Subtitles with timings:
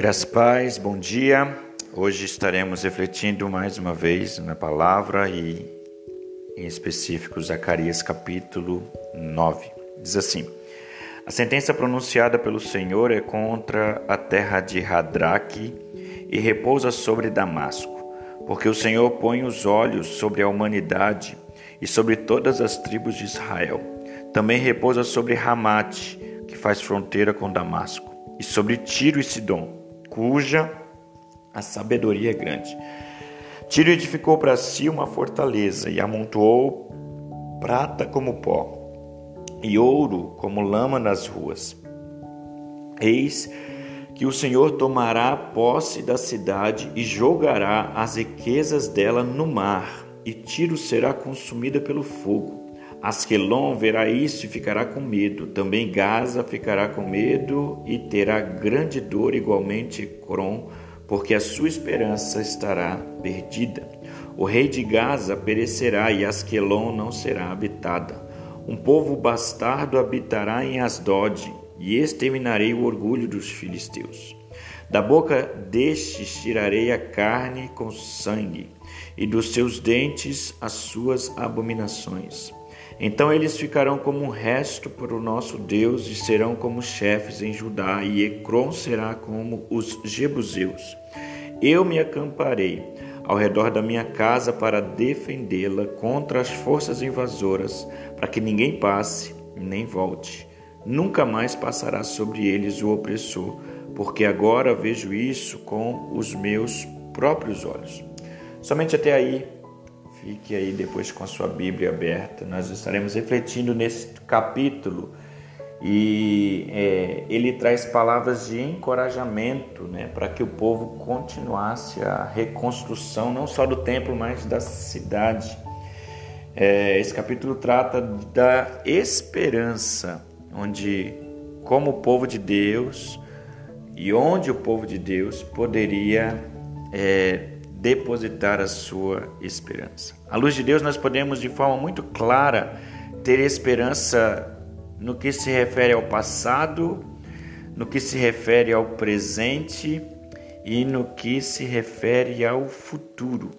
[0.00, 1.58] Graças paz, bom dia.
[1.92, 5.70] Hoje estaremos refletindo mais uma vez na palavra e
[6.56, 8.82] em específico Zacarias capítulo
[9.14, 9.70] 9.
[10.02, 10.48] Diz assim:
[11.26, 15.74] A sentença pronunciada pelo Senhor é contra a terra de Hadraque
[16.30, 18.14] e repousa sobre Damasco,
[18.46, 21.36] porque o Senhor põe os olhos sobre a humanidade
[21.78, 23.78] e sobre todas as tribos de Israel.
[24.32, 29.79] Também repousa sobre Ramate, que faz fronteira com Damasco, e sobre Tiro e Sidom
[30.10, 30.70] cuja
[31.54, 32.76] a sabedoria é grande.
[33.68, 36.90] Tiro edificou para si uma fortaleza e amontoou
[37.60, 38.76] prata como pó
[39.62, 41.76] e ouro como lama nas ruas.
[43.00, 43.50] Eis
[44.14, 50.34] que o Senhor tomará posse da cidade e jogará as riquezas dela no mar, e
[50.34, 52.59] Tiro será consumida pelo fogo.
[53.02, 55.46] Asquelon verá isso e ficará com medo.
[55.46, 60.68] Também Gaza ficará com medo e terá grande dor, igualmente Crom,
[61.08, 63.88] porque a sua esperança estará perdida.
[64.36, 68.28] O rei de Gaza perecerá e Asquelon não será habitada.
[68.68, 74.36] Um povo bastardo habitará em Asdod, e exterminarei o orgulho dos filisteus.
[74.90, 78.68] Da boca destes tirarei a carne com sangue,
[79.16, 82.52] e dos seus dentes as suas abominações.
[83.00, 88.04] Então eles ficarão como resto para o nosso Deus e serão como chefes em Judá,
[88.04, 90.98] e Ecrom será como os jebuseus.
[91.62, 92.84] Eu me acamparei
[93.24, 99.34] ao redor da minha casa para defendê-la contra as forças invasoras, para que ninguém passe
[99.56, 100.46] nem volte.
[100.84, 103.60] Nunca mais passará sobre eles o opressor,
[103.94, 108.04] porque agora vejo isso com os meus próprios olhos.
[108.60, 109.46] Somente até aí
[110.22, 112.44] Fique aí depois com a sua Bíblia aberta.
[112.44, 115.14] Nós estaremos refletindo nesse capítulo
[115.82, 123.32] e é, ele traz palavras de encorajamento né, para que o povo continuasse a reconstrução
[123.32, 125.56] não só do templo, mas da cidade.
[126.54, 130.22] É, esse capítulo trata da esperança,
[130.54, 131.14] onde,
[131.64, 133.18] como povo de Deus
[133.96, 136.44] e onde o povo de Deus poderia
[136.92, 140.14] é, depositar a sua esperança.
[140.28, 142.78] À luz de Deus, nós podemos de forma muito clara
[143.24, 144.58] ter esperança
[144.98, 147.02] no que se refere ao passado,
[147.74, 150.02] no que se refere ao presente
[150.62, 153.50] e no que se refere ao futuro.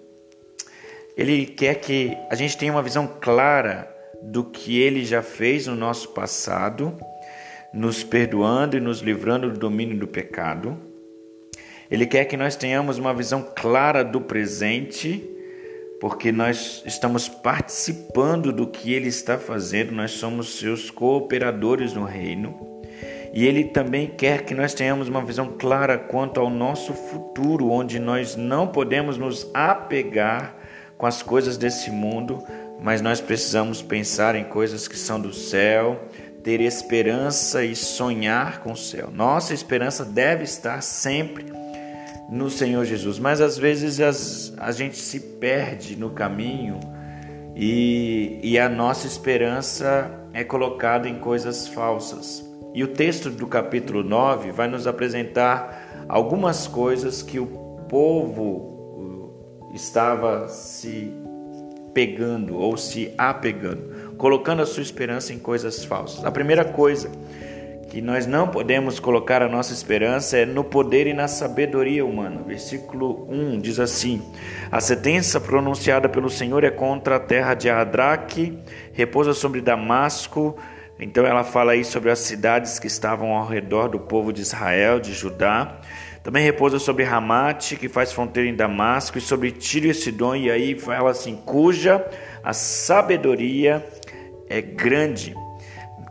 [1.18, 5.76] Ele quer que a gente tenha uma visão clara do que ele já fez no
[5.76, 6.96] nosso passado,
[7.74, 10.91] nos perdoando e nos livrando do domínio do pecado
[11.92, 15.30] ele quer que nós tenhamos uma visão clara do presente,
[16.00, 22.82] porque nós estamos participando do que ele está fazendo, nós somos seus cooperadores no reino.
[23.34, 28.00] E ele também quer que nós tenhamos uma visão clara quanto ao nosso futuro, onde
[28.00, 30.56] nós não podemos nos apegar
[30.98, 32.42] com as coisas desse mundo,
[32.80, 36.08] mas nós precisamos pensar em coisas que são do céu,
[36.42, 39.10] ter esperança e sonhar com o céu.
[39.12, 41.46] Nossa esperança deve estar sempre
[42.32, 43.20] no Senhor Jesus.
[43.20, 46.80] Mas às vezes as, a gente se perde no caminho
[47.54, 52.50] e, e a nossa esperança é colocada em coisas falsas.
[52.74, 57.48] E o texto do capítulo 9 vai nos apresentar algumas coisas que o
[57.90, 61.12] povo uh, estava se
[61.94, 66.24] pegando ou se apegando, colocando a sua esperança em coisas falsas.
[66.24, 67.12] A primeira coisa
[67.92, 72.42] que nós não podemos colocar a nossa esperança é no poder e na sabedoria humana.
[72.42, 74.22] Versículo 1 diz assim:
[74.72, 78.58] A sentença pronunciada pelo Senhor é contra a terra de Adraque,
[78.94, 80.58] repousa sobre Damasco.
[80.98, 85.02] Então ela fala aí sobre as cidades que estavam ao redor do povo de Israel,
[85.02, 85.82] de Judá.
[86.24, 90.50] Também repousa sobre Ramate, que faz fronteira em Damasco, e sobre Tiro e Sidom, e
[90.50, 92.08] aí fala assim: cuja
[92.42, 93.86] a sabedoria
[94.50, 95.36] é grande.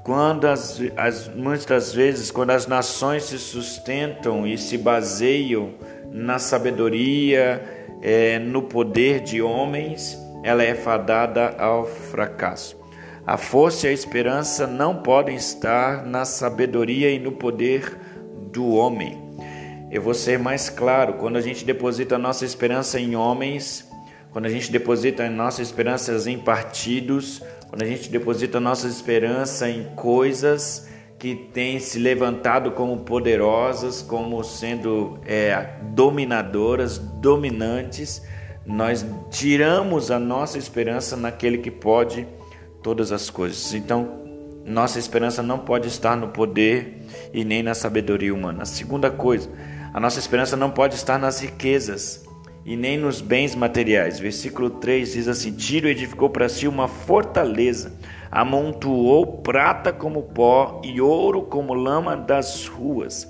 [0.03, 5.75] Quando as, as, muitas vezes, quando as nações se sustentam e se baseiam
[6.11, 7.63] na sabedoria,
[8.03, 12.79] é, no poder de homens, ela é fadada ao fracasso.
[13.27, 17.97] A força e a esperança não podem estar na sabedoria e no poder
[18.51, 19.21] do homem.
[19.91, 23.89] Eu vou ser mais claro: quando a gente deposita a nossa esperança em homens,
[24.33, 29.71] quando a gente deposita a nossa esperança em partidos, quando a gente deposita nossa esperança
[29.71, 30.89] em coisas
[31.21, 38.23] que têm se levantado como poderosas, como sendo é, dominadoras, dominantes,
[38.67, 42.27] nós tiramos a nossa esperança naquele que pode
[42.83, 43.73] todas as coisas.
[43.73, 44.19] Então,
[44.65, 48.63] nossa esperança não pode estar no poder e nem na sabedoria humana.
[48.63, 49.49] A segunda coisa,
[49.93, 52.25] A nossa esperança não pode estar nas riquezas
[52.71, 54.21] e nem nos bens materiais.
[54.21, 57.93] Versículo 3 diz assim: Tiro edificou para si uma fortaleza,
[58.31, 63.27] amontoou prata como pó e ouro como lama das ruas.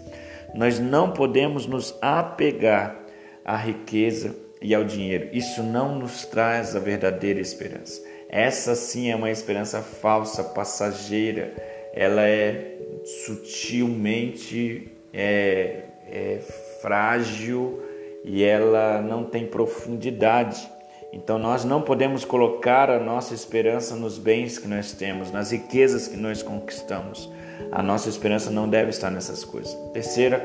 [0.54, 3.00] Nós não podemos nos apegar
[3.42, 5.30] à riqueza e ao dinheiro.
[5.32, 8.02] Isso não nos traz a verdadeira esperança.
[8.28, 11.54] Essa sim é uma esperança falsa, passageira.
[11.94, 12.76] Ela é
[13.24, 16.40] sutilmente é, é
[16.82, 17.88] frágil
[18.24, 20.68] e ela não tem profundidade.
[21.12, 26.06] Então nós não podemos colocar a nossa esperança nos bens que nós temos, nas riquezas
[26.06, 27.30] que nós conquistamos.
[27.72, 29.74] A nossa esperança não deve estar nessas coisas.
[29.92, 30.38] Terceira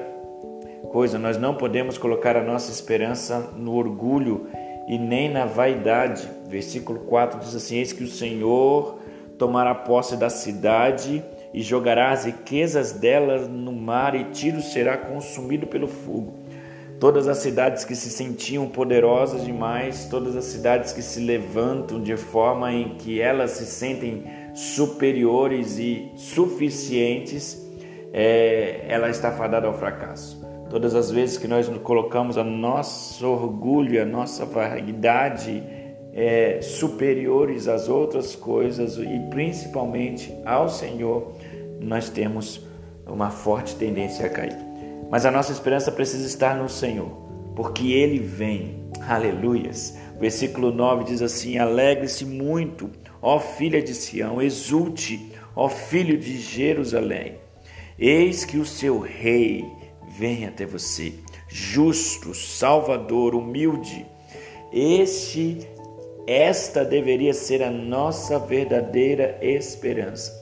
[0.92, 4.48] coisa, nós não podemos colocar a nossa esperança no orgulho
[4.88, 6.28] e nem na vaidade.
[6.48, 9.00] Versículo 4 diz assim: Eis que o Senhor
[9.38, 11.24] tomará posse da cidade
[11.54, 16.44] e jogará as riquezas dela no mar, e Tiro será consumido pelo fogo.
[17.00, 22.15] Todas as cidades que se sentiam poderosas demais, todas as cidades que se levantam de
[22.15, 27.62] forma em que elas se sentem superiores e suficientes,
[28.13, 30.42] é, ela está fadada ao fracasso.
[30.69, 35.62] Todas as vezes que nós colocamos a nosso orgulho, a nossa vaidade
[36.13, 41.33] é, superiores às outras coisas e principalmente ao Senhor,
[41.81, 42.65] nós temos
[43.06, 44.64] uma forte tendência a cair.
[45.10, 47.10] Mas a nossa esperança precisa estar no Senhor,
[47.56, 48.86] porque Ele vem.
[49.07, 49.98] Aleluias.
[50.19, 52.90] Versículo 9 diz assim: Alegre-se muito,
[53.22, 57.36] ó filha de Sião, exulte, ó filho de Jerusalém.
[57.98, 59.66] Eis que o seu rei
[60.18, 61.13] vem até você,
[61.48, 64.06] justo, salvador, humilde.
[64.74, 65.68] Este
[66.28, 70.34] esta deveria ser a nossa verdadeira esperança.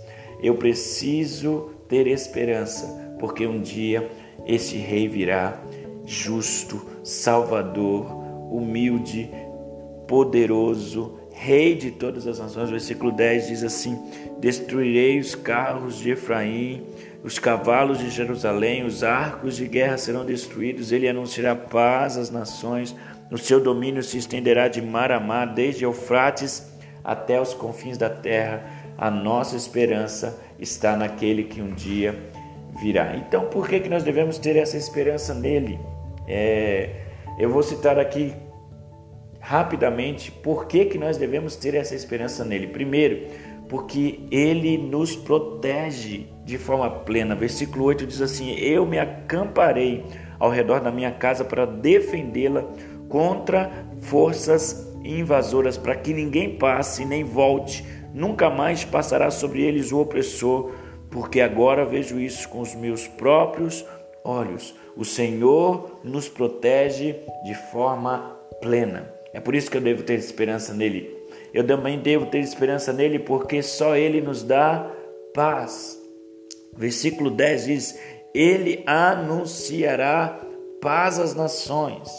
[0.42, 4.10] Eu preciso ter esperança, porque um dia
[4.46, 5.60] esse rei virá
[6.06, 8.06] justo, salvador,
[8.52, 9.30] humilde,
[10.08, 12.70] poderoso, rei de todas as nações.
[12.70, 13.98] Versículo 10 diz assim:
[14.40, 16.84] Destruirei os carros de Efraim,
[17.24, 20.92] os cavalos de Jerusalém, os arcos de guerra serão destruídos.
[20.92, 22.96] Ele anunciará paz às nações.
[23.32, 26.72] No seu domínio se estenderá de mar a mar, desde Eufrates
[27.04, 28.64] até os confins da terra.
[28.98, 32.16] A nossa esperança está naquele que um dia
[32.80, 33.16] virá.
[33.16, 35.80] Então, por que, que nós devemos ter essa esperança nele?
[36.28, 36.90] É,
[37.38, 38.34] eu vou citar aqui
[39.40, 42.68] rapidamente por que, que nós devemos ter essa esperança nele.
[42.68, 43.28] Primeiro,
[43.68, 47.36] porque ele nos protege de forma plena.
[47.36, 50.06] Versículo 8 diz assim: Eu me acamparei
[50.40, 52.66] ao redor da minha casa para defendê-la
[53.10, 53.72] contra
[54.02, 57.86] forças invasoras, para que ninguém passe nem volte.
[58.14, 60.72] Nunca mais passará sobre eles o opressor
[61.14, 63.86] porque agora vejo isso com os meus próprios
[64.24, 64.74] olhos.
[64.98, 67.16] O Senhor nos protege
[67.46, 69.14] de forma plena.
[69.32, 71.16] É por isso que eu devo ter esperança nele.
[71.54, 74.92] Eu também devo ter esperança nele porque só ele nos dá
[75.36, 76.02] paz.
[76.76, 78.00] Versículo 10 diz:
[78.34, 80.42] Ele anunciará
[80.82, 82.10] paz às nações.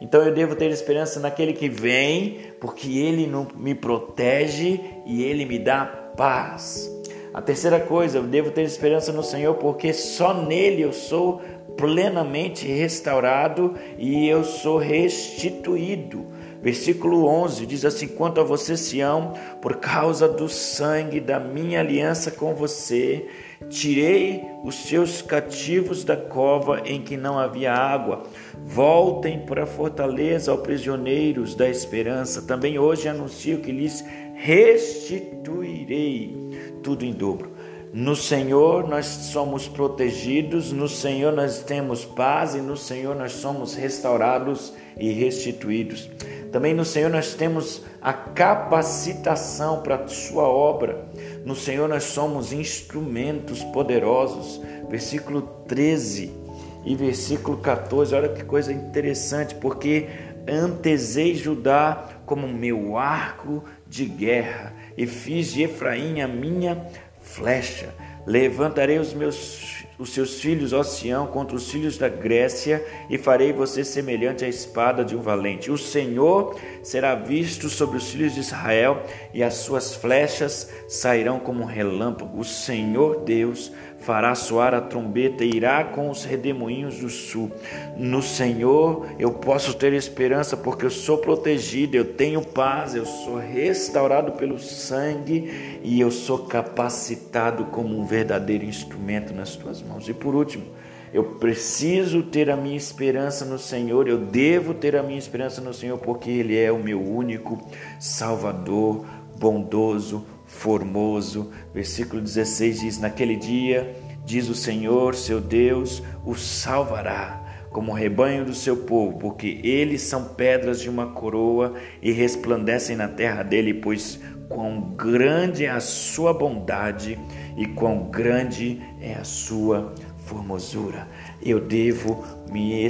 [0.00, 5.60] Então eu devo ter esperança naquele que vem, porque ele me protege e ele me
[5.60, 5.84] dá
[6.16, 6.90] paz.
[7.34, 11.40] A terceira coisa, eu devo ter esperança no Senhor, porque só nele eu sou
[11.76, 16.26] plenamente restaurado e eu sou restituído.
[16.62, 22.30] Versículo 11 diz assim: Quanto a você, Sião, por causa do sangue da minha aliança
[22.30, 23.26] com você,
[23.68, 28.22] tirei os seus cativos da cova em que não havia água.
[28.64, 32.42] Voltem para a fortaleza, ó prisioneiros da esperança.
[32.42, 34.04] Também hoje anuncio que lhes
[34.42, 36.34] restituirei
[36.82, 37.52] tudo em dobro.
[37.92, 43.76] No Senhor nós somos protegidos, no Senhor nós temos paz e no Senhor nós somos
[43.76, 46.10] restaurados e restituídos.
[46.50, 51.04] Também no Senhor nós temos a capacitação para a sua obra.
[51.44, 54.60] No Senhor nós somos instrumentos poderosos.
[54.88, 56.41] Versículo 13
[56.84, 58.14] e versículo 14.
[58.14, 60.08] Olha que coisa interessante, porque
[60.48, 66.86] antesei Judá como meu arco de guerra e fiz de Efraim a minha
[67.20, 67.94] flecha.
[68.26, 73.52] Levantarei os meus os seus filhos, ó Sião, contra os filhos da Grécia, e farei
[73.52, 75.70] você semelhante à espada de um valente.
[75.70, 81.62] O Senhor será visto sobre os filhos de Israel, e as suas flechas sairão como
[81.62, 82.40] um relâmpago.
[82.40, 83.72] O Senhor Deus
[84.02, 87.50] fará soar a trombeta e irá com os redemoinhos do sul.
[87.96, 93.36] No Senhor eu posso ter esperança porque eu sou protegido, eu tenho paz, eu sou
[93.36, 100.34] restaurado pelo sangue e eu sou capacitado como um verdadeiro instrumento nas tuas E por
[100.34, 100.64] último,
[101.12, 105.74] Eu preciso ter a minha esperança no Senhor, eu devo ter a minha esperança no
[105.74, 107.60] Senhor, porque Ele é o meu único
[108.00, 109.04] Salvador,
[109.38, 111.50] bondoso, formoso.
[111.74, 117.41] Versículo 16 diz: Naquele dia, diz o Senhor, seu Deus, o salvará
[117.72, 123.08] como rebanho do seu povo, porque eles são pedras de uma coroa e resplandecem na
[123.08, 127.18] terra dele, pois quão grande é a sua bondade
[127.56, 129.94] e quão grande é a sua
[130.26, 131.08] formosura.
[131.42, 132.86] Eu devo me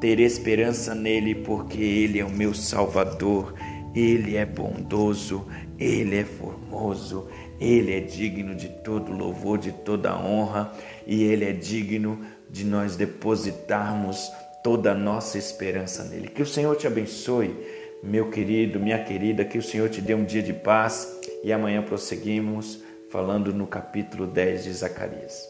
[0.00, 3.54] ter esperança nele, porque ele é o meu Salvador,
[3.94, 5.46] ele é bondoso,
[5.78, 7.26] ele é formoso,
[7.60, 10.72] ele é digno de todo louvor, de toda honra,
[11.06, 14.30] e ele é digno de nós depositarmos
[14.64, 16.28] toda a nossa esperança nele.
[16.28, 17.54] Que o Senhor te abençoe,
[18.02, 21.82] meu querido, minha querida, que o Senhor te dê um dia de paz e amanhã
[21.82, 25.49] prosseguimos falando no capítulo 10 de Zacarias.